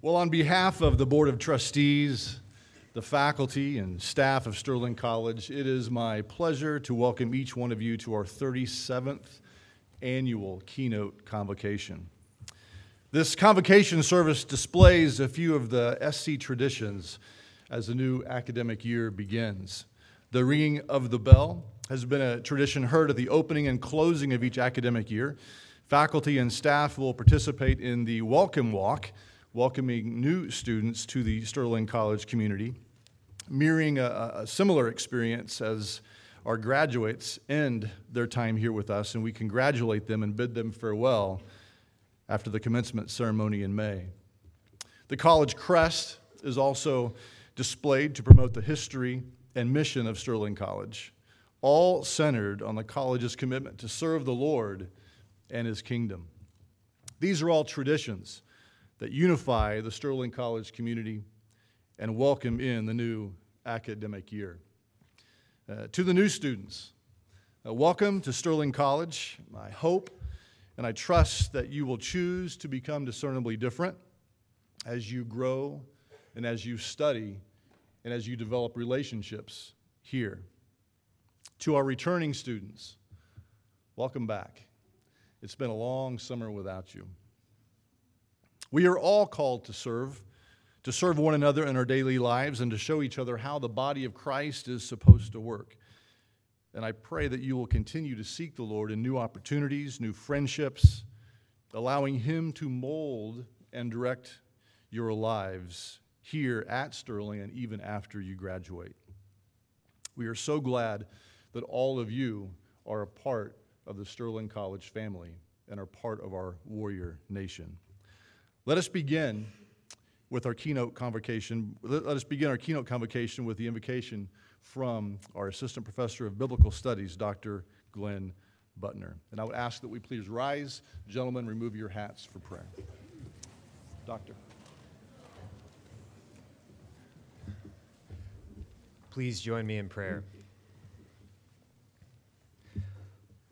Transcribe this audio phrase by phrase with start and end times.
[0.00, 2.38] Well, on behalf of the Board of Trustees,
[2.92, 7.72] the faculty, and staff of Sterling College, it is my pleasure to welcome each one
[7.72, 9.40] of you to our 37th
[10.00, 12.08] annual keynote convocation.
[13.10, 17.18] This convocation service displays a few of the SC traditions
[17.68, 19.86] as the new academic year begins.
[20.30, 24.32] The ringing of the bell has been a tradition heard at the opening and closing
[24.32, 25.36] of each academic year.
[25.88, 29.10] Faculty and staff will participate in the Welcome Walk,
[29.54, 32.74] welcoming new students to the Sterling College community,
[33.48, 36.02] mirroring a, a similar experience as
[36.44, 40.70] our graduates end their time here with us, and we congratulate them and bid them
[40.70, 41.40] farewell
[42.28, 44.04] after the commencement ceremony in May.
[45.08, 47.14] The college crest is also
[47.56, 49.22] displayed to promote the history
[49.54, 51.14] and mission of Sterling College,
[51.62, 54.90] all centered on the college's commitment to serve the Lord
[55.50, 56.28] and his kingdom.
[57.18, 58.42] These are all traditions
[58.98, 61.22] that unify the Sterling College community
[61.98, 63.32] and welcome in the new
[63.64, 64.58] academic year.
[65.70, 66.92] Uh, to the new students,
[67.64, 69.38] uh, welcome to Sterling College.
[69.56, 70.10] I hope
[70.76, 73.96] and I trust that you will choose to become discernibly different
[74.86, 75.80] as you grow
[76.34, 77.40] and as you study
[78.04, 80.42] and as you develop relationships here.
[81.60, 82.96] To our returning students,
[83.96, 84.62] welcome back.
[85.42, 87.06] It's been a long summer without you.
[88.70, 90.22] We are all called to serve,
[90.82, 93.68] to serve one another in our daily lives, and to show each other how the
[93.68, 95.76] body of Christ is supposed to work.
[96.74, 100.12] And I pray that you will continue to seek the Lord in new opportunities, new
[100.12, 101.04] friendships,
[101.72, 104.40] allowing Him to mold and direct
[104.90, 108.94] your lives here at Sterling and even after you graduate.
[110.14, 111.06] We are so glad
[111.52, 112.50] that all of you
[112.84, 115.36] are a part of the Sterling College family
[115.70, 117.78] and are part of our warrior nation.
[118.68, 119.46] Let us begin
[120.28, 121.74] with our keynote convocation.
[121.80, 124.28] Let us begin our keynote convocation with the invocation
[124.60, 127.64] from our Assistant Professor of Biblical Studies, Dr.
[127.92, 128.34] Glenn
[128.78, 129.14] Butner.
[129.30, 130.82] And I would ask that we please rise.
[131.08, 132.66] Gentlemen, remove your hats for prayer.
[134.06, 134.34] Doctor.
[139.08, 140.24] Please join me in prayer.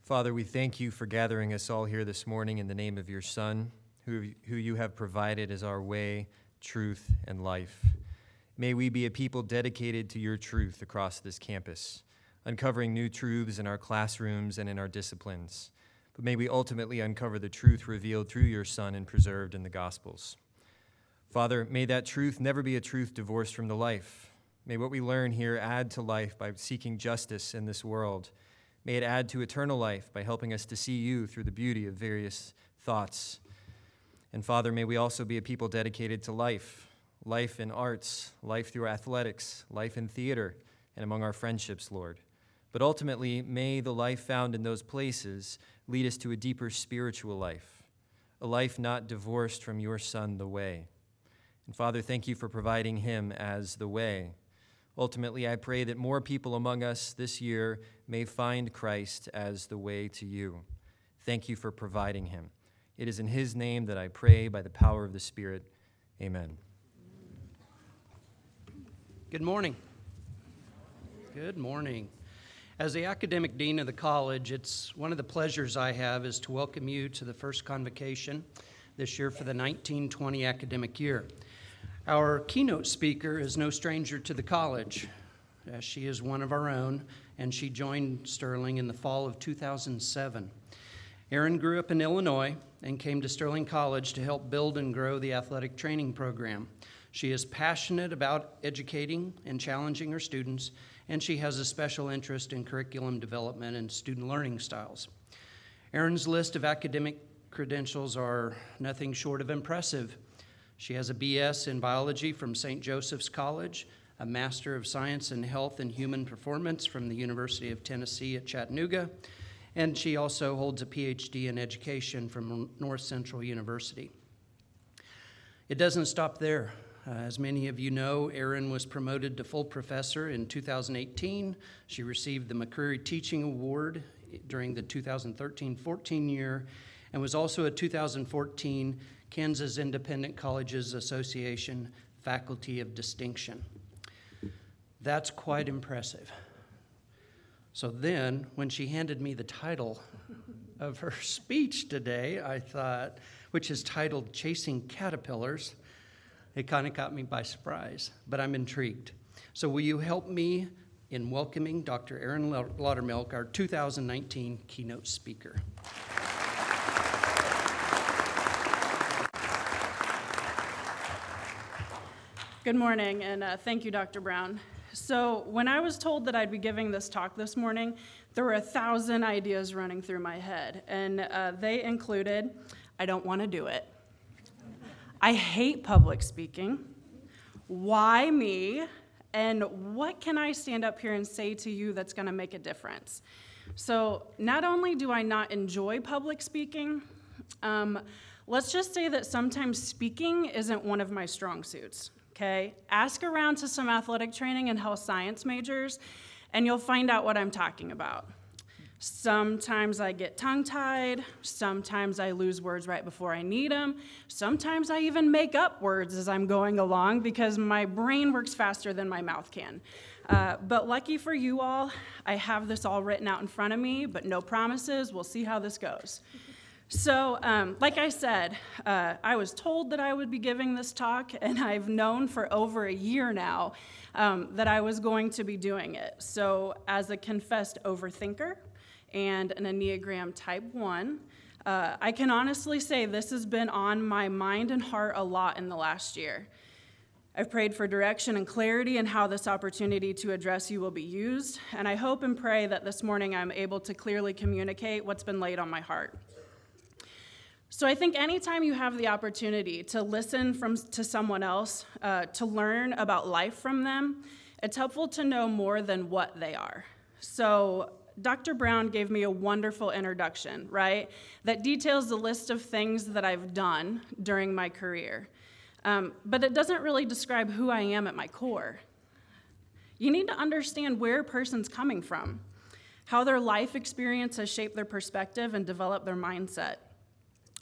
[0.05, 3.09] Father, we thank you for gathering us all here this morning in the name of
[3.09, 3.73] your Son,
[4.07, 6.29] who, who you have provided as our way,
[6.61, 7.85] truth, and life.
[8.57, 12.03] May we be a people dedicated to your truth across this campus,
[12.45, 15.71] uncovering new truths in our classrooms and in our disciplines.
[16.15, 19.69] But may we ultimately uncover the truth revealed through your Son and preserved in the
[19.69, 20.39] Gospels.
[21.29, 24.31] Father, may that truth never be a truth divorced from the life.
[24.65, 28.31] May what we learn here add to life by seeking justice in this world
[28.87, 31.89] May it add to eternal life by helping us to see you through the beauty
[31.89, 33.41] of various thoughts.
[34.37, 38.71] And Father, may we also be a people dedicated to life life in arts, life
[38.71, 40.55] through athletics, life in theater,
[40.95, 42.21] and among our friendships, Lord.
[42.71, 45.59] But ultimately, may the life found in those places
[45.89, 47.83] lead us to a deeper spiritual life,
[48.43, 50.85] a life not divorced from your Son, the way.
[51.67, 54.33] And Father, thank you for providing him as the way
[54.99, 59.79] Ultimately, I pray that more people among us this year may find Christ as the
[59.79, 60.61] way to you.
[61.25, 62.51] Thank you for providing him.
[62.99, 65.63] It is in his name that I pray by the power of the Spirit.
[66.23, 66.57] Amen.
[69.31, 69.77] Good morning.
[71.35, 72.09] Good morning.
[72.79, 76.41] As the academic dean of the college, it's one of the pleasures I have is
[76.41, 78.43] to welcome you to the first convocation
[78.97, 81.27] this year for the 1920 academic year.
[82.07, 85.07] Our keynote speaker is no stranger to the college.
[85.71, 87.05] as she is one of our own,
[87.37, 90.51] and she joined Sterling in the fall of 2007.
[91.33, 95.19] Erin grew up in Illinois and came to Sterling College to help build and grow
[95.19, 96.69] the athletic training program.
[97.11, 100.71] She is passionate about educating and challenging her students,
[101.09, 105.09] and she has a special interest in curriculum development and student learning styles.
[105.93, 107.19] Erin's list of academic
[107.51, 110.17] credentials are nothing short of impressive.
[110.77, 112.81] She has a BS in biology from St.
[112.81, 113.89] Joseph's College,
[114.21, 118.47] a Master of Science in Health and Human Performance from the University of Tennessee at
[118.47, 119.11] Chattanooga,
[119.77, 124.11] and she also holds a PhD in education from North Central University.
[125.69, 126.73] It doesn't stop there.
[127.07, 131.55] Uh, as many of you know, Erin was promoted to full professor in 2018.
[131.87, 134.03] She received the McCreary Teaching Award
[134.49, 136.67] during the 2013 14 year
[137.13, 139.01] and was also a 2014
[139.31, 143.63] Kansas Independent Colleges Association Faculty of Distinction.
[145.03, 146.33] That's quite impressive.
[147.77, 150.01] So then, when she handed me the title
[150.81, 153.19] of her speech today, I thought,
[153.51, 155.75] which is titled Chasing Caterpillars,
[156.55, 159.11] It kind of caught me by surprise, but I'm intrigued.
[159.53, 160.69] So, will you help me
[161.11, 162.19] in welcoming Dr.
[162.19, 165.57] Erin Laudermilk, our 2019 keynote speaker?
[172.65, 174.23] Good morning, and uh, thank you, Dr.
[174.23, 174.61] Brown.
[174.99, 177.99] So, when I was told that I'd be giving this talk this morning,
[178.33, 182.49] there were a thousand ideas running through my head, and uh, they included
[182.99, 183.87] I don't want to do it,
[185.21, 186.79] I hate public speaking,
[187.67, 188.87] why me,
[189.35, 189.65] and
[189.95, 192.59] what can I stand up here and say to you that's going to make a
[192.59, 193.21] difference?
[193.75, 197.03] So, not only do I not enjoy public speaking,
[197.63, 197.99] um,
[198.47, 202.75] let's just say that sometimes speaking isn't one of my strong suits okay?
[202.91, 205.99] Ask around to some athletic training and health science majors,
[206.53, 208.27] and you'll find out what I'm talking about.
[208.99, 211.23] Sometimes I get tongue tied.
[211.43, 213.97] Sometimes I lose words right before I need them.
[214.29, 218.95] Sometimes I even make up words as I'm going along because my brain works faster
[218.95, 219.81] than my mouth can.
[220.31, 221.91] Uh, but lucky for you all,
[222.25, 225.13] I have this all written out in front of me, but no promises.
[225.13, 226.23] We'll see how this goes.
[226.89, 230.93] So, um, like I said, uh, I was told that I would be giving this
[230.93, 233.73] talk, and I've known for over a year now
[234.15, 236.15] um, that I was going to be doing it.
[236.19, 238.55] So, as a confessed overthinker
[239.13, 241.19] and an Enneagram Type 1,
[241.67, 245.59] uh, I can honestly say this has been on my mind and heart a lot
[245.59, 246.47] in the last year.
[247.35, 251.03] I've prayed for direction and clarity in how this opportunity to address you will be
[251.03, 255.25] used, and I hope and pray that this morning I'm able to clearly communicate what's
[255.25, 256.17] been laid on my heart.
[257.77, 262.25] So I think anytime you have the opportunity to listen from, to someone else, uh,
[262.25, 264.25] to learn about life from them,
[264.63, 266.87] it's helpful to know more than what they are.
[267.21, 267.91] So
[268.23, 268.55] Dr.
[268.55, 271.11] Brown gave me a wonderful introduction, right?
[271.45, 275.29] That details the list of things that I've done during my career.
[275.85, 278.81] Um, but it doesn't really describe who I am at my core.
[279.99, 282.41] You need to understand where a person's coming from,
[283.05, 286.77] how their life experience has shaped their perspective and developed their mindset.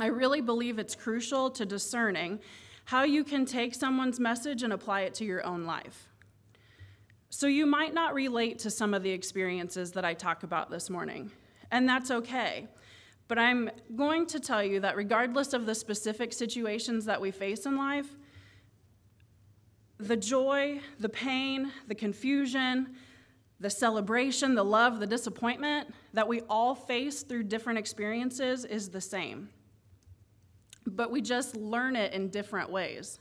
[0.00, 2.40] I really believe it's crucial to discerning
[2.86, 6.08] how you can take someone's message and apply it to your own life.
[7.30, 10.88] So, you might not relate to some of the experiences that I talk about this
[10.88, 11.30] morning,
[11.70, 12.68] and that's okay.
[13.26, 17.66] But I'm going to tell you that regardless of the specific situations that we face
[17.66, 18.06] in life,
[19.98, 22.94] the joy, the pain, the confusion,
[23.60, 29.00] the celebration, the love, the disappointment that we all face through different experiences is the
[29.00, 29.48] same
[30.86, 33.18] but we just learn it in different ways.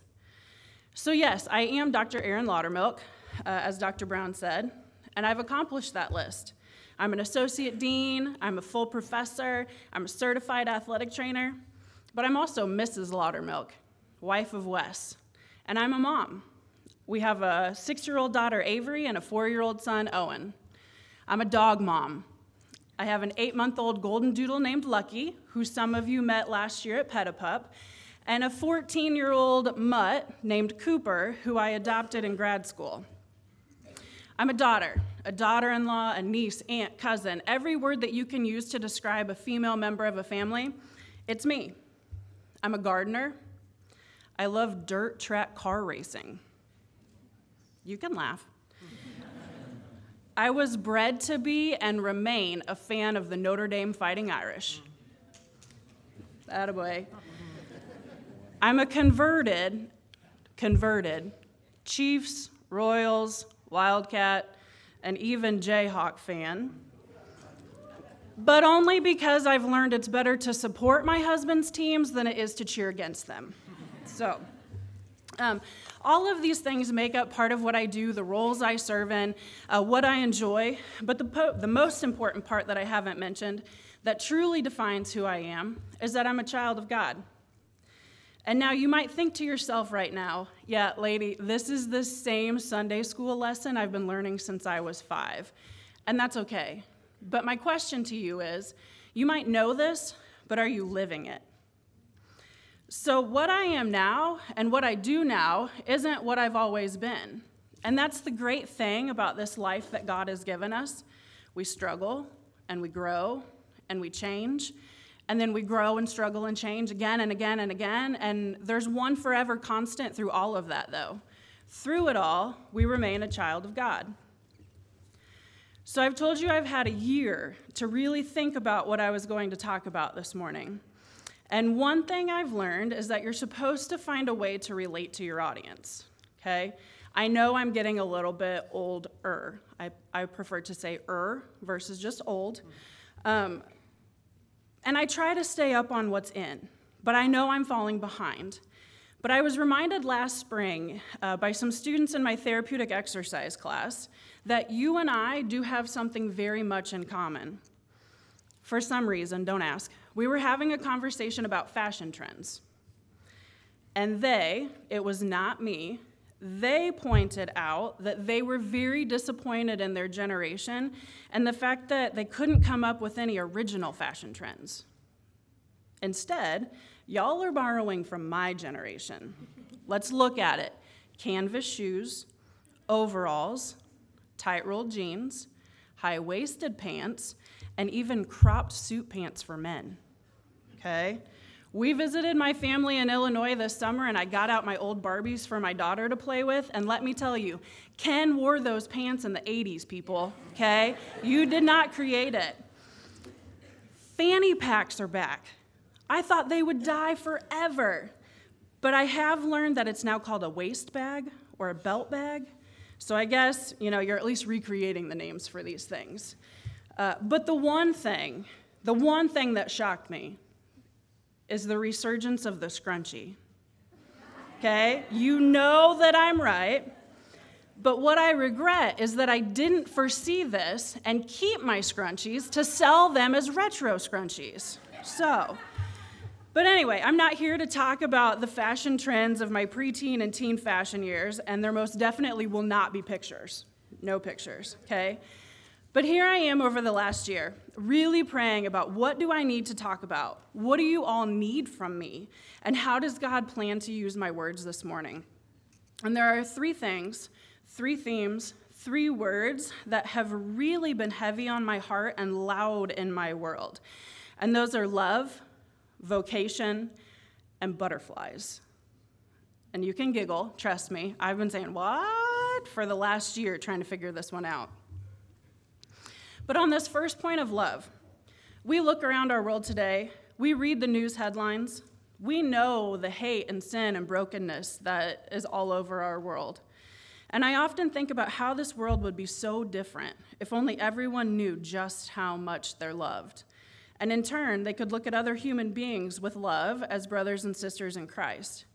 [0.94, 2.22] So, yes, I am Dr.
[2.22, 3.00] Erin Laudermilk,
[3.46, 4.06] uh, as Dr.
[4.06, 4.72] Brown said,
[5.16, 6.54] and I've accomplished that list.
[7.00, 11.56] I'm an associate dean, I'm a full professor, I'm a certified athletic trainer,
[12.14, 13.12] but I'm also Mrs.
[13.12, 13.72] Laudermilk,
[14.22, 15.18] wife of Wes,
[15.66, 16.44] and I'm a mom.
[17.08, 20.54] We have a six year old daughter, Avery, and a four year old son, Owen.
[21.28, 22.24] I'm a dog mom.
[23.00, 26.50] I have an eight month old golden doodle named Lucky, who some of you met
[26.50, 27.66] last year at Petapup,
[28.28, 33.04] and a 14 year old mutt named Cooper, who I adopted in grad school.
[34.38, 38.26] I'm a daughter, a daughter in law, a niece, aunt, cousin, every word that you
[38.26, 40.74] can use to describe a female member of a family,
[41.28, 41.74] it's me.
[42.62, 43.34] I'm a gardener.
[44.38, 46.40] I love dirt track car racing.
[47.86, 48.46] You can laugh.
[50.36, 54.82] I was bred to be and remain a fan of the Notre Dame Fighting Irish.
[56.52, 57.06] Attaboy.
[58.60, 59.92] I'm a converted,
[60.58, 61.32] converted
[61.86, 64.56] Chiefs, Royals, Wildcat,
[65.04, 66.80] and even Jayhawk fan.
[68.36, 72.56] But only because I've learned it's better to support my husband's teams than it is
[72.56, 73.54] to cheer against them.
[74.06, 74.40] So,
[75.40, 75.62] um,
[76.02, 79.12] all of these things make up part of what I do, the roles I serve
[79.12, 79.36] in,
[79.70, 80.78] uh, what I enjoy.
[81.02, 83.64] But the, po- the most important part that I haven't mentioned
[84.04, 87.18] that truly defines who I am is that I'm a child of God.
[88.46, 92.60] And now you might think to yourself right now, yeah, lady, this is the same
[92.60, 95.54] Sunday school lesson I've been learning since I was five.
[96.08, 96.84] And that's okay.
[97.22, 98.74] But my question to you is
[99.14, 100.16] you might know this,
[100.50, 101.42] but are you living it?
[102.96, 107.42] So, what I am now and what I do now isn't what I've always been.
[107.84, 111.04] And that's the great thing about this life that God has given us.
[111.56, 112.28] We struggle
[112.70, 113.42] and we grow
[113.90, 114.74] and we change.
[115.28, 118.16] And then we grow and struggle and change again and again and again.
[118.18, 121.20] And there's one forever constant through all of that, though.
[121.70, 124.06] Through it all, we remain a child of God.
[125.84, 129.26] So I've told you I've had a year to really think about what I was
[129.26, 130.80] going to talk about this morning.
[131.50, 135.14] And one thing I've learned is that you're supposed to find a way to relate
[135.14, 136.06] to your audience,
[136.42, 136.74] okay?
[137.16, 139.62] I know I'm getting a little bit older.
[139.80, 142.62] I, I prefer to say er versus just old.
[143.24, 143.62] Um,
[144.84, 146.68] and I try to stay up on what's in,
[147.04, 148.60] but I know I'm falling behind.
[149.22, 154.10] But I was reminded last spring uh, by some students in my therapeutic exercise class
[154.46, 157.60] that you and I do have something very much in common.
[158.64, 162.62] For some reason, don't ask, we were having a conversation about fashion trends.
[163.96, 166.00] And they, it was not me,
[166.42, 170.92] they pointed out that they were very disappointed in their generation
[171.32, 174.84] and the fact that they couldn't come up with any original fashion trends.
[176.02, 176.72] Instead,
[177.08, 179.34] y'all are borrowing from my generation.
[179.88, 180.74] Let's look at it
[181.18, 182.26] canvas shoes,
[182.90, 183.78] overalls,
[184.38, 185.48] tight rolled jeans,
[185.96, 187.36] high waisted pants,
[187.78, 189.98] and even cropped suit pants for men.
[190.84, 191.20] Okay?
[191.72, 195.48] We visited my family in Illinois this summer, and I got out my old Barbies
[195.48, 196.70] for my daughter to play with.
[196.74, 197.60] And let me tell you,
[197.96, 200.96] Ken wore those pants in the 80s, people, okay?
[201.24, 202.56] You did not create it.
[204.18, 205.48] Fanny packs are back.
[206.10, 208.12] I thought they would die forever.
[208.82, 212.44] But I have learned that it's now called a waist bag or a belt bag.
[213.00, 216.36] So I guess, you know, you're at least recreating the names for these things.
[216.98, 218.46] Uh, but the one thing,
[218.84, 220.38] the one thing that shocked me
[221.50, 223.36] is the resurgence of the scrunchie.
[224.60, 225.04] Okay?
[225.12, 226.92] You know that I'm right.
[227.82, 232.64] But what I regret is that I didn't foresee this and keep my scrunchies to
[232.64, 234.78] sell them as retro scrunchies.
[235.04, 235.58] So,
[236.54, 240.34] but anyway, I'm not here to talk about the fashion trends of my preteen and
[240.34, 243.66] teen fashion years, and there most definitely will not be pictures.
[244.02, 245.20] No pictures, okay?
[245.94, 249.68] But here I am over the last year, really praying about what do I need
[249.68, 250.42] to talk about?
[250.54, 252.30] What do you all need from me?
[252.64, 255.24] And how does God plan to use my words this morning?
[256.04, 257.30] And there are three things,
[257.68, 263.12] three themes, three words that have really been heavy on my heart and loud in
[263.12, 263.80] my world.
[264.42, 265.40] And those are love,
[266.02, 266.90] vocation,
[267.62, 268.62] and butterflies.
[269.74, 271.16] And you can giggle, trust me.
[271.20, 272.68] I've been saying, what?
[272.68, 274.72] For the last year trying to figure this one out.
[276.46, 277.90] But on this first point of love,
[278.66, 281.84] we look around our world today, we read the news headlines,
[282.20, 286.60] we know the hate and sin and brokenness that is all over our world.
[287.30, 291.38] And I often think about how this world would be so different if only everyone
[291.38, 293.44] knew just how much they're loved.
[294.00, 297.56] And in turn, they could look at other human beings with love as brothers and
[297.56, 298.66] sisters in Christ.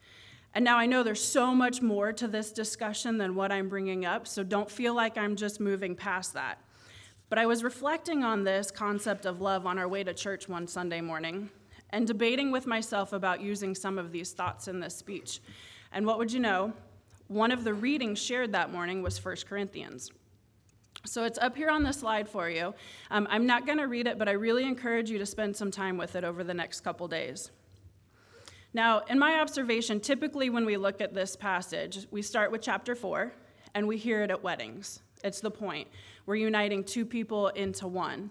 [0.55, 4.07] And now I know there's so much more to this discussion than what I'm bringing
[4.07, 6.63] up, so don't feel like I'm just moving past that.
[7.29, 10.67] But I was reflecting on this concept of love on our way to church one
[10.67, 11.51] Sunday morning
[11.91, 15.41] and debating with myself about using some of these thoughts in this speech.
[15.93, 16.73] And what would you know?
[17.29, 20.11] One of the readings shared that morning was 1 Corinthians.
[21.05, 22.75] So it's up here on the slide for you.
[23.11, 25.71] Um, I'm not going to read it, but I really encourage you to spend some
[25.71, 27.51] time with it over the next couple days.
[28.73, 32.95] Now, in my observation, typically when we look at this passage, we start with chapter
[32.95, 33.33] 4
[33.75, 35.01] and we hear it at weddings.
[35.23, 35.89] It's the point.
[36.29, 38.29] We're uniting two people into one.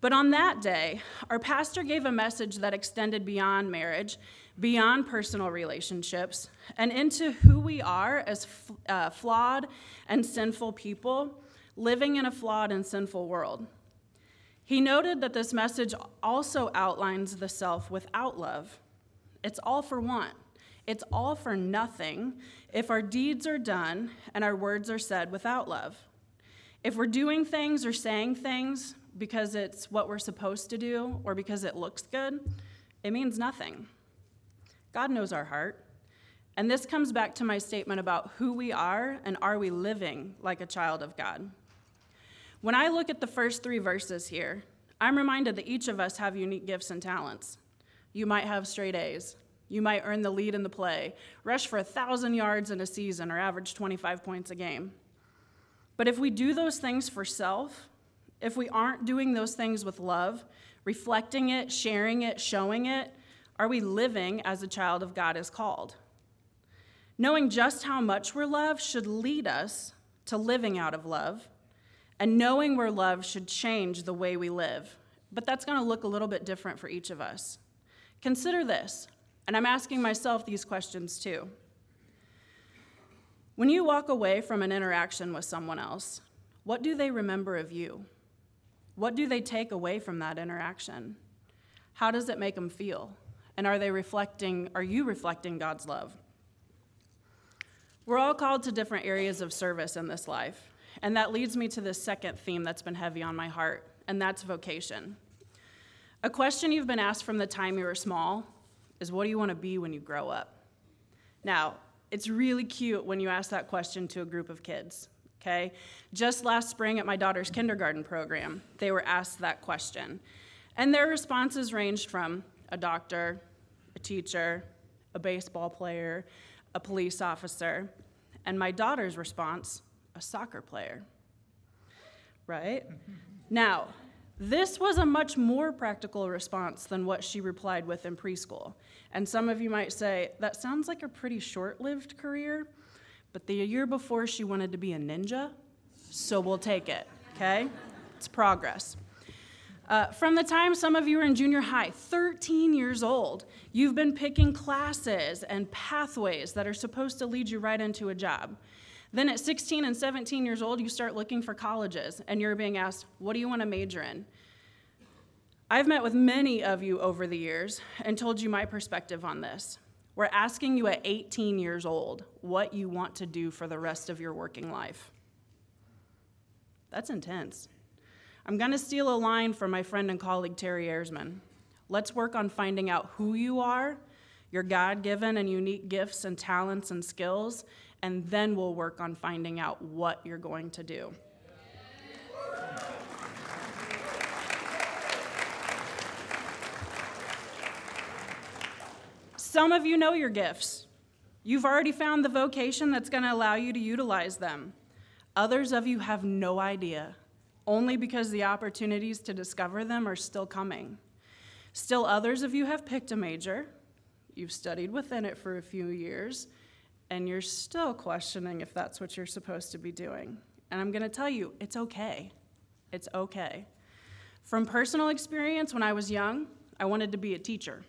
[0.00, 4.16] But on that day, our pastor gave a message that extended beyond marriage,
[4.60, 8.46] beyond personal relationships, and into who we are as
[8.88, 9.66] uh, flawed
[10.06, 11.42] and sinful people
[11.74, 13.66] living in a flawed and sinful world.
[14.64, 18.78] He noted that this message also outlines the self without love.
[19.42, 20.34] It's all for want.
[20.86, 22.34] It's all for nothing
[22.72, 25.96] if our deeds are done and our words are said without love.
[26.84, 31.34] If we're doing things or saying things because it's what we're supposed to do or
[31.34, 32.40] because it looks good,
[33.04, 33.86] it means nothing.
[34.92, 35.84] God knows our heart.
[36.56, 40.34] And this comes back to my statement about who we are and are we living
[40.42, 41.50] like a child of God.
[42.60, 44.64] When I look at the first three verses here,
[45.00, 47.58] I'm reminded that each of us have unique gifts and talents.
[48.12, 49.36] You might have straight A's.
[49.68, 52.86] You might earn the lead in the play, rush for a 1,000 yards in a
[52.86, 54.92] season, or average 25 points a game.
[56.02, 57.86] But if we do those things for self,
[58.40, 60.44] if we aren't doing those things with love,
[60.84, 63.12] reflecting it, sharing it, showing it,
[63.56, 65.94] are we living as a child of God is called?
[67.18, 69.94] Knowing just how much we're loved should lead us
[70.24, 71.46] to living out of love,
[72.18, 74.96] and knowing we're loved should change the way we live.
[75.30, 77.60] But that's going to look a little bit different for each of us.
[78.20, 79.06] Consider this,
[79.46, 81.48] and I'm asking myself these questions too.
[83.54, 86.20] When you walk away from an interaction with someone else,
[86.64, 88.06] what do they remember of you?
[88.94, 91.16] What do they take away from that interaction?
[91.94, 93.12] How does it make them feel?
[93.56, 96.12] And are they reflecting, are you reflecting God's love?
[98.06, 100.70] We're all called to different areas of service in this life.
[101.02, 104.20] And that leads me to the second theme that's been heavy on my heart, and
[104.20, 105.16] that's vocation.
[106.22, 108.46] A question you've been asked from the time you were small
[109.00, 110.64] is what do you want to be when you grow up?
[111.44, 111.74] Now,
[112.12, 115.08] it's really cute when you ask that question to a group of kids,
[115.40, 115.72] okay?
[116.12, 120.20] Just last spring at my daughter's kindergarten program, they were asked that question.
[120.76, 123.40] And their responses ranged from a doctor,
[123.96, 124.62] a teacher,
[125.14, 126.26] a baseball player,
[126.74, 127.90] a police officer,
[128.44, 129.80] and my daughter's response,
[130.14, 131.02] a soccer player.
[132.46, 132.86] Right?
[132.86, 133.12] Mm-hmm.
[133.48, 133.88] Now,
[134.48, 138.74] this was a much more practical response than what she replied with in preschool.
[139.12, 142.66] And some of you might say, that sounds like a pretty short lived career,
[143.32, 145.50] but the year before she wanted to be a ninja,
[146.10, 147.06] so we'll take it,
[147.36, 147.68] okay?
[148.16, 148.96] It's progress.
[149.88, 153.94] Uh, from the time some of you are in junior high, 13 years old, you've
[153.94, 158.56] been picking classes and pathways that are supposed to lead you right into a job.
[159.12, 162.78] Then at 16 and 17 years old, you start looking for colleges and you're being
[162.78, 164.24] asked, What do you want to major in?
[165.70, 169.40] I've met with many of you over the years and told you my perspective on
[169.40, 169.78] this.
[170.14, 174.10] We're asking you at 18 years old what you want to do for the rest
[174.10, 175.10] of your working life.
[176.90, 177.68] That's intense.
[178.44, 181.38] I'm going to steal a line from my friend and colleague Terry Ersman.
[181.88, 183.96] Let's work on finding out who you are,
[184.50, 187.64] your God given and unique gifts and talents and skills,
[188.02, 191.12] and then we'll work on finding out what you're going to do.
[199.36, 200.86] Some of you know your gifts.
[201.44, 204.72] You've already found the vocation that's going to allow you to utilize them.
[205.36, 207.16] Others of you have no idea
[207.66, 210.98] only because the opportunities to discover them are still coming.
[211.72, 213.66] Still, others of you have picked a major,
[214.34, 216.48] you've studied within it for a few years,
[217.12, 220.38] and you're still questioning if that's what you're supposed to be doing.
[220.70, 222.32] And I'm going to tell you, it's okay.
[222.90, 223.66] It's okay.
[224.44, 226.46] From personal experience, when I was young,
[226.80, 227.84] I wanted to be a teacher.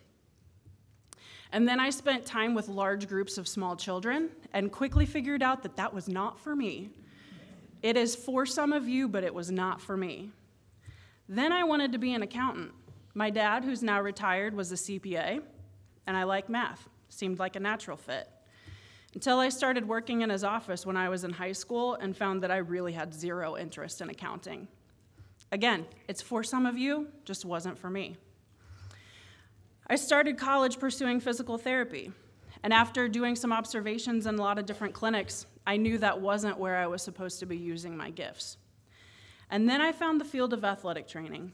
[1.52, 5.62] And then I spent time with large groups of small children and quickly figured out
[5.62, 6.90] that that was not for me.
[7.82, 10.32] It is for some of you, but it was not for me.
[11.30, 12.72] Then I wanted to be an accountant.
[13.14, 15.40] My dad, who's now retired, was a CPA,
[16.06, 16.90] and I like math.
[17.08, 18.28] Seemed like a natural fit.
[19.14, 22.42] Until I started working in his office when I was in high school and found
[22.42, 24.66] that I really had zero interest in accounting.
[25.52, 28.16] Again, it's for some of you, just wasn't for me.
[29.86, 32.10] I started college pursuing physical therapy,
[32.64, 36.58] and after doing some observations in a lot of different clinics, I knew that wasn't
[36.58, 38.56] where I was supposed to be using my gifts.
[39.50, 41.52] And then I found the field of athletic training.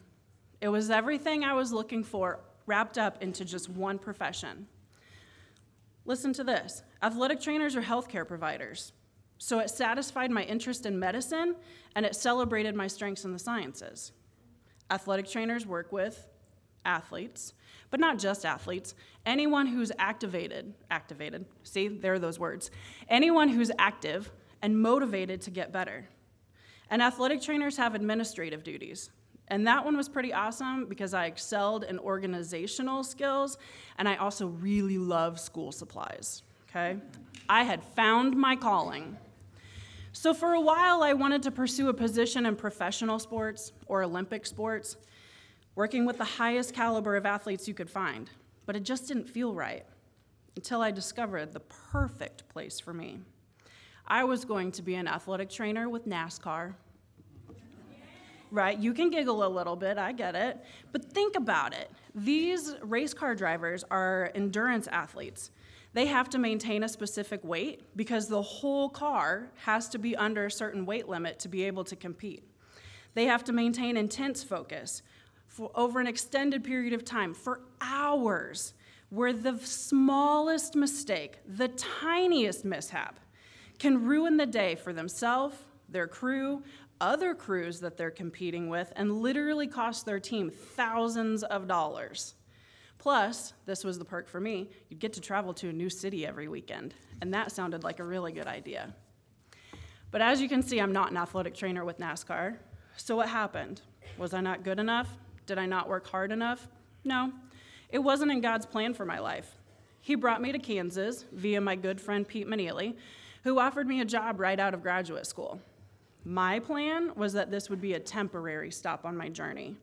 [0.60, 4.66] It was everything I was looking for wrapped up into just one profession.
[6.06, 8.92] Listen to this athletic trainers are healthcare providers.
[9.38, 11.56] So it satisfied my interest in medicine
[11.94, 14.12] and it celebrated my strengths in the sciences.
[14.90, 16.28] Athletic trainers work with
[16.84, 17.54] athletes,
[17.90, 22.70] but not just athletes, anyone who's activated, activated, see, there are those words,
[23.08, 24.30] anyone who's active
[24.62, 26.08] and motivated to get better.
[26.90, 29.10] And athletic trainers have administrative duties.
[29.48, 33.58] And that one was pretty awesome because I excelled in organizational skills
[33.98, 36.42] and I also really love school supplies.
[36.70, 36.96] Okay?
[37.48, 39.16] I had found my calling.
[40.12, 44.46] So for a while, I wanted to pursue a position in professional sports or Olympic
[44.46, 44.96] sports
[45.74, 48.30] working with the highest caliber of athletes you could find,
[48.66, 49.84] but it just didn't feel right
[50.56, 53.20] until I discovered the perfect place for me.
[54.06, 56.74] I was going to be an athletic trainer with NASCAR.
[58.52, 60.58] Right, you can giggle a little bit, I get it.
[60.90, 61.88] But think about it.
[62.16, 65.52] These race car drivers are endurance athletes.
[65.92, 70.46] They have to maintain a specific weight because the whole car has to be under
[70.46, 72.44] a certain weight limit to be able to compete.
[73.14, 75.02] They have to maintain intense focus,
[75.48, 78.74] for over an extended period of time, for hours,
[79.08, 83.18] where the smallest mistake, the tiniest mishap,
[83.80, 85.56] can ruin the day for themselves,
[85.88, 86.62] their crew,
[87.00, 92.34] other crews that they're competing with, and literally cost their team thousands of dollars.
[93.00, 96.26] Plus, this was the perk for me, you'd get to travel to a new city
[96.26, 98.94] every weekend, and that sounded like a really good idea.
[100.10, 102.58] But as you can see, I'm not an athletic trainer with NASCAR.
[102.98, 103.80] So what happened?
[104.18, 105.08] Was I not good enough?
[105.46, 106.68] Did I not work hard enough?
[107.02, 107.32] No.
[107.88, 109.56] It wasn't in God's plan for my life.
[110.02, 112.96] He brought me to Kansas via my good friend Pete Maneely,
[113.44, 115.58] who offered me a job right out of graduate school.
[116.22, 119.76] My plan was that this would be a temporary stop on my journey,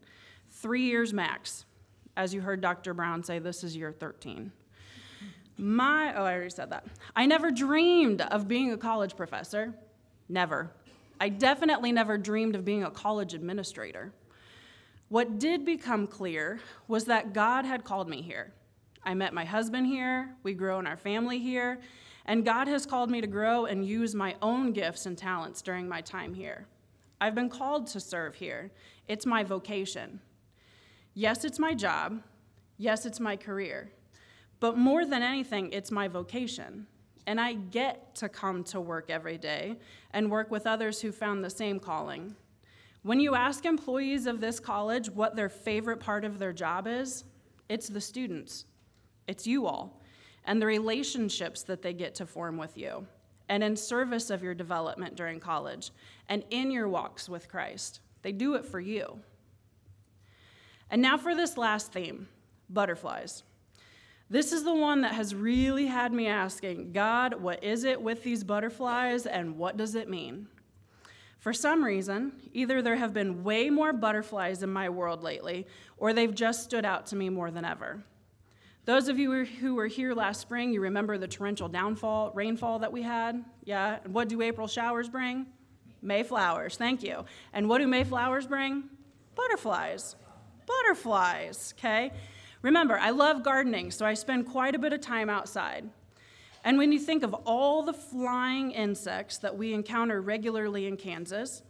[0.52, 1.66] three years max.
[2.18, 2.96] As you heard Dr.
[2.96, 4.52] Brown say, this is year 13.
[5.56, 6.88] My, oh, I already said that.
[7.16, 9.76] I never dreamed of being a college professor.
[10.28, 10.72] Never.
[11.22, 14.12] I definitely never dreamed of being a college administrator.
[15.10, 18.52] What did become clear was that God had called me here.
[19.04, 21.80] I met my husband here, we grew in our family here,
[22.26, 25.88] and God has called me to grow and use my own gifts and talents during
[25.88, 26.66] my time here.
[27.22, 28.72] I've been called to serve here.
[29.08, 30.20] It's my vocation.
[31.20, 32.22] Yes, it's my job.
[32.78, 33.90] Yes, it's my career.
[34.60, 36.86] But more than anything, it's my vocation.
[37.26, 39.80] And I get to come to work every day
[40.12, 42.36] and work with others who found the same calling.
[43.02, 47.24] When you ask employees of this college what their favorite part of their job is,
[47.68, 48.66] it's the students,
[49.26, 50.04] it's you all,
[50.46, 53.08] and the relationships that they get to form with you,
[53.50, 55.90] and in service of your development during college,
[56.30, 58.02] and in your walks with Christ.
[58.22, 59.20] They do it for you.
[60.90, 62.28] And now for this last theme
[62.70, 63.44] butterflies.
[64.30, 68.24] This is the one that has really had me asking God, what is it with
[68.24, 70.48] these butterflies and what does it mean?
[71.40, 76.12] For some reason, either there have been way more butterflies in my world lately, or
[76.12, 78.04] they've just stood out to me more than ever.
[78.84, 82.92] Those of you who were here last spring, you remember the torrential downfall, rainfall that
[82.92, 83.46] we had?
[83.64, 84.00] Yeah.
[84.04, 85.46] And what do April showers bring?
[86.02, 86.76] Mayflowers.
[86.76, 87.24] Thank you.
[87.54, 88.86] And what do Mayflowers bring?
[89.36, 90.16] Butterflies.
[90.68, 92.12] Butterflies, okay?
[92.62, 95.90] Remember, I love gardening, so I spend quite a bit of time outside.
[96.64, 101.64] And when you think of all the flying insects that we encounter regularly in Kansas,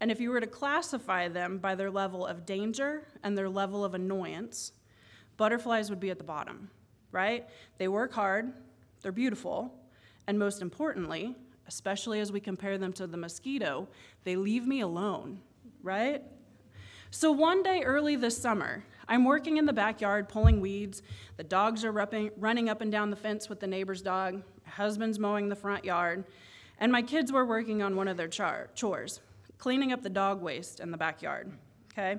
[0.00, 3.84] and if you were to classify them by their level of danger and their level
[3.84, 4.72] of annoyance,
[5.36, 6.70] butterflies would be at the bottom,
[7.10, 7.46] right?
[7.78, 8.52] They work hard,
[9.00, 9.74] they're beautiful,
[10.26, 11.34] and most importantly,
[11.66, 13.88] especially as we compare them to the mosquito,
[14.24, 15.40] they leave me alone,
[15.82, 16.22] right?
[17.14, 21.02] So one day early this summer, I'm working in the backyard pulling weeds.
[21.36, 24.42] The dogs are running up and down the fence with the neighbor's dog.
[24.64, 26.24] My husband's mowing the front yard.
[26.78, 29.20] And my kids were working on one of their char- chores,
[29.58, 31.52] cleaning up the dog waste in the backyard.
[31.92, 32.16] Okay?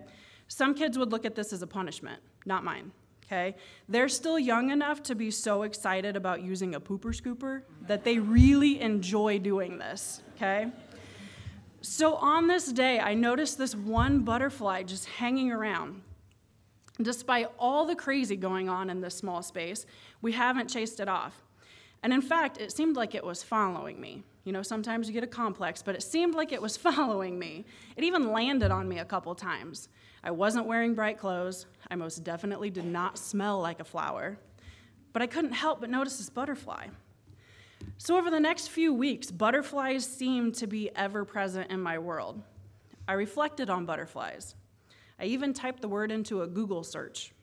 [0.47, 2.91] Some kids would look at this as a punishment, not mine.
[3.25, 3.55] Okay?
[3.89, 8.19] They're still young enough to be so excited about using a pooper scooper that they
[8.19, 10.21] really enjoy doing this.
[10.35, 10.67] Okay?
[11.85, 16.01] So on this day, I noticed this one butterfly just hanging around.
[17.01, 19.85] Despite all the crazy going on in this small space,
[20.21, 21.43] we haven't chased it off.
[22.01, 24.23] And in fact, it seemed like it was following me.
[24.45, 27.65] You know, sometimes you get a complex, but it seemed like it was following me.
[27.97, 29.89] It even landed on me a couple times.
[30.23, 31.65] I wasn't wearing bright clothes.
[31.91, 34.37] I most definitely did not smell like a flower.
[35.11, 36.87] But I couldn't help but notice this butterfly.
[37.97, 42.41] So, over the next few weeks, butterflies seemed to be ever present in my world.
[43.07, 44.55] I reflected on butterflies.
[45.19, 47.33] I even typed the word into a Google search.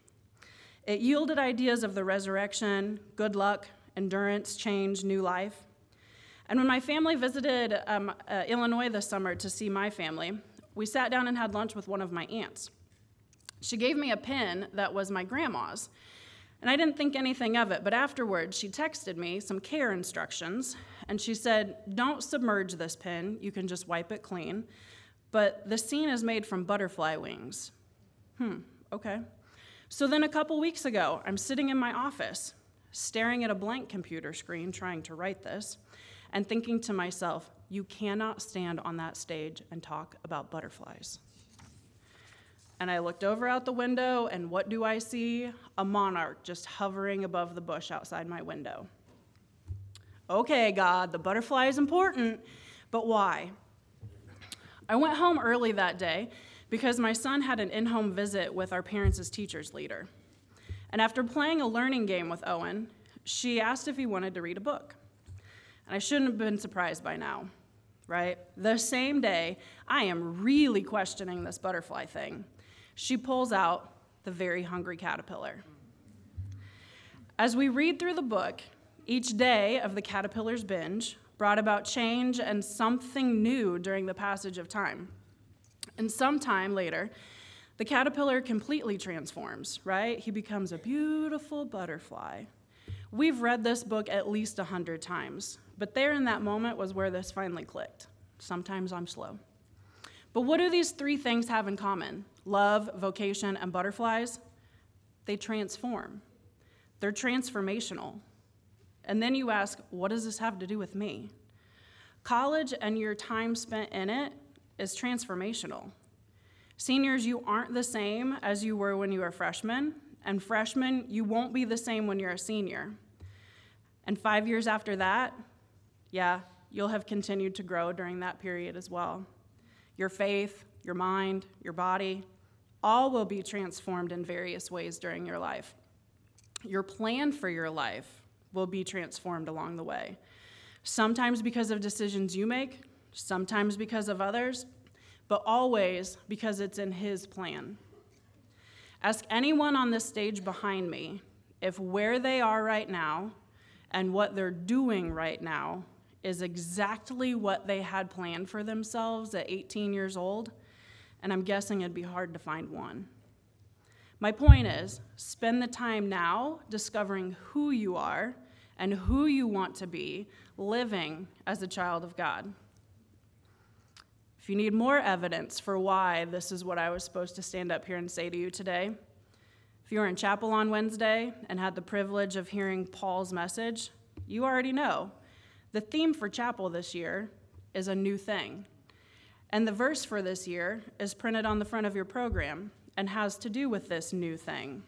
[0.87, 5.55] It yielded ideas of the resurrection, good luck, endurance, change, new life.
[6.49, 10.33] And when my family visited um, uh, Illinois this summer to see my family,
[10.75, 12.71] we sat down and had lunch with one of my aunts.
[13.61, 15.91] She gave me a pin that was my grandma's,
[16.61, 20.77] and I didn't think anything of it, but afterwards she texted me some care instructions,
[21.09, 24.65] and she said, Don't submerge this pin, you can just wipe it clean.
[25.33, 27.73] But the scene is made from butterfly wings.
[28.39, 28.59] Hmm,
[28.93, 29.21] okay.
[29.89, 32.55] So then a couple weeks ago, I'm sitting in my office,
[32.91, 35.79] staring at a blank computer screen trying to write this,
[36.33, 41.21] and thinking to myself, you cannot stand on that stage and talk about butterflies.
[42.81, 45.53] And I looked over out the window, and what do I see?
[45.77, 48.87] A monarch just hovering above the bush outside my window.
[50.31, 52.41] Okay, God, the butterfly is important,
[52.91, 53.51] but why?
[54.89, 56.31] I went home early that day
[56.71, 60.09] because my son had an in home visit with our parents' teachers leader.
[60.89, 62.89] And after playing a learning game with Owen,
[63.25, 64.95] she asked if he wanted to read a book.
[65.87, 67.49] And I shouldn't have been surprised by now,
[68.07, 68.39] right?
[68.57, 72.45] The same day, I am really questioning this butterfly thing
[73.01, 75.65] she pulls out the very hungry caterpillar.
[77.39, 78.61] As we read through the book,
[79.07, 84.59] each day of the caterpillar's binge brought about change and something new during the passage
[84.59, 85.09] of time.
[85.97, 87.11] And sometime later,
[87.79, 90.19] the caterpillar completely transforms, right?
[90.19, 92.45] He becomes a beautiful butterfly.
[93.13, 96.93] We've read this book at least a hundred times, but there in that moment was
[96.93, 98.09] where this finally clicked.
[98.41, 99.39] Sometimes I'm slow.
[100.33, 102.25] But what do these three things have in common?
[102.45, 104.39] Love, vocation, and butterflies?
[105.27, 106.23] They transform.
[107.01, 108.19] They're transformational.
[109.05, 111.31] And then you ask, what does this have to do with me?
[112.23, 114.33] College and your time spent in it
[114.79, 115.91] is transformational.
[116.77, 121.25] Seniors, you aren't the same as you were when you were freshmen, and freshmen, you
[121.25, 122.93] won't be the same when you're a senior.
[124.07, 125.35] And five years after that,
[126.11, 126.41] yeah,
[126.71, 129.27] you'll have continued to grow during that period as well.
[130.01, 132.25] Your faith, your mind, your body,
[132.83, 135.75] all will be transformed in various ways during your life.
[136.65, 138.23] Your plan for your life
[138.55, 140.17] will be transformed along the way.
[140.85, 142.81] Sometimes because of decisions you make,
[143.13, 144.65] sometimes because of others,
[145.29, 147.77] but always because it's in His plan.
[149.03, 151.21] Ask anyone on this stage behind me
[151.61, 153.33] if where they are right now
[153.91, 155.85] and what they're doing right now
[156.23, 160.51] is exactly what they had planned for themselves at 18 years old,
[161.23, 163.09] and I'm guessing it'd be hard to find one.
[164.21, 168.37] My point is spend the time now discovering who you are
[168.79, 170.29] and who you want to be
[170.59, 172.53] living as a child of God.
[174.39, 177.73] If you need more evidence for why this is what I was supposed to stand
[177.73, 178.91] up here and say to you today,
[179.85, 183.91] if you were in chapel on Wednesday and had the privilege of hearing Paul's message,
[184.27, 185.11] you already know.
[185.73, 187.31] The theme for chapel this year
[187.75, 188.65] is a new thing.
[189.51, 193.09] And the verse for this year is printed on the front of your program and
[193.09, 194.83] has to do with this new thing.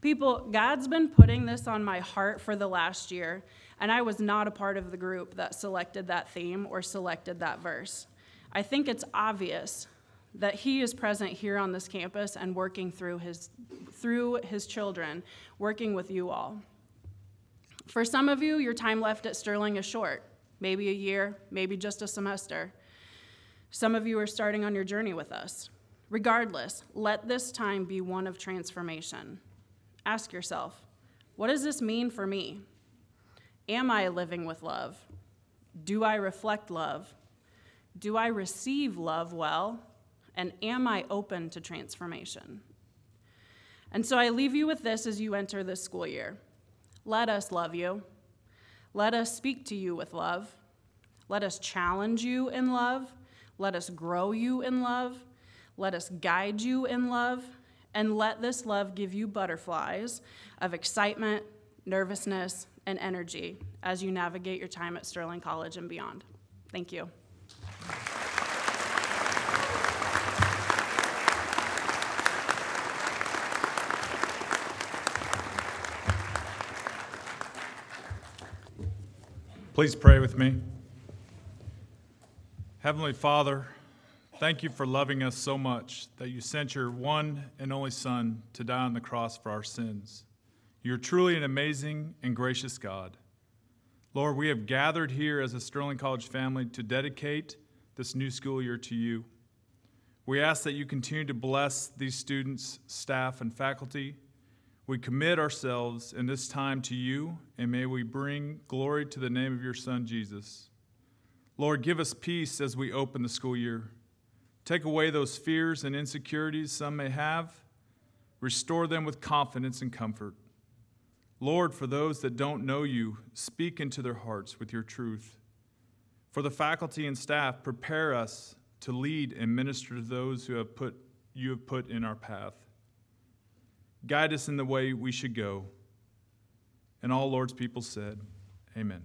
[0.00, 3.42] People, God's been putting this on my heart for the last year,
[3.80, 7.40] and I was not a part of the group that selected that theme or selected
[7.40, 8.06] that verse.
[8.52, 9.86] I think it's obvious
[10.34, 13.50] that He is present here on this campus and working through His,
[13.92, 15.22] through his children,
[15.58, 16.60] working with you all.
[17.86, 20.22] For some of you, your time left at Sterling is short,
[20.60, 22.72] maybe a year, maybe just a semester.
[23.70, 25.68] Some of you are starting on your journey with us.
[26.10, 29.40] Regardless, let this time be one of transformation.
[30.06, 30.82] Ask yourself,
[31.36, 32.60] what does this mean for me?
[33.68, 34.96] Am I living with love?
[35.84, 37.12] Do I reflect love?
[37.98, 39.80] Do I receive love well?
[40.36, 42.60] And am I open to transformation?
[43.92, 46.36] And so I leave you with this as you enter this school year.
[47.04, 48.02] Let us love you.
[48.92, 50.54] Let us speak to you with love.
[51.28, 53.12] Let us challenge you in love.
[53.58, 55.18] Let us grow you in love.
[55.76, 57.44] Let us guide you in love.
[57.94, 60.20] And let this love give you butterflies
[60.60, 61.44] of excitement,
[61.86, 66.24] nervousness, and energy as you navigate your time at Sterling College and beyond.
[66.72, 67.08] Thank you.
[79.74, 80.54] Please pray with me.
[82.78, 83.66] Heavenly Father,
[84.38, 88.40] thank you for loving us so much that you sent your one and only Son
[88.52, 90.26] to die on the cross for our sins.
[90.84, 93.16] You're truly an amazing and gracious God.
[94.14, 97.56] Lord, we have gathered here as a Sterling College family to dedicate
[97.96, 99.24] this new school year to you.
[100.24, 104.14] We ask that you continue to bless these students, staff, and faculty
[104.86, 109.30] we commit ourselves in this time to you, and may we bring glory to the
[109.30, 110.68] name of your Son, Jesus.
[111.56, 113.90] Lord, give us peace as we open the school year.
[114.66, 117.52] Take away those fears and insecurities some may have.
[118.40, 120.34] Restore them with confidence and comfort.
[121.40, 125.38] Lord, for those that don't know you, speak into their hearts with your truth.
[126.30, 130.76] For the faculty and staff, prepare us to lead and minister to those who have
[130.76, 130.94] put,
[131.32, 132.54] you have put in our path.
[134.06, 135.64] Guide us in the way we should go.
[137.02, 138.20] And all Lord's people said,
[138.76, 139.02] Amen.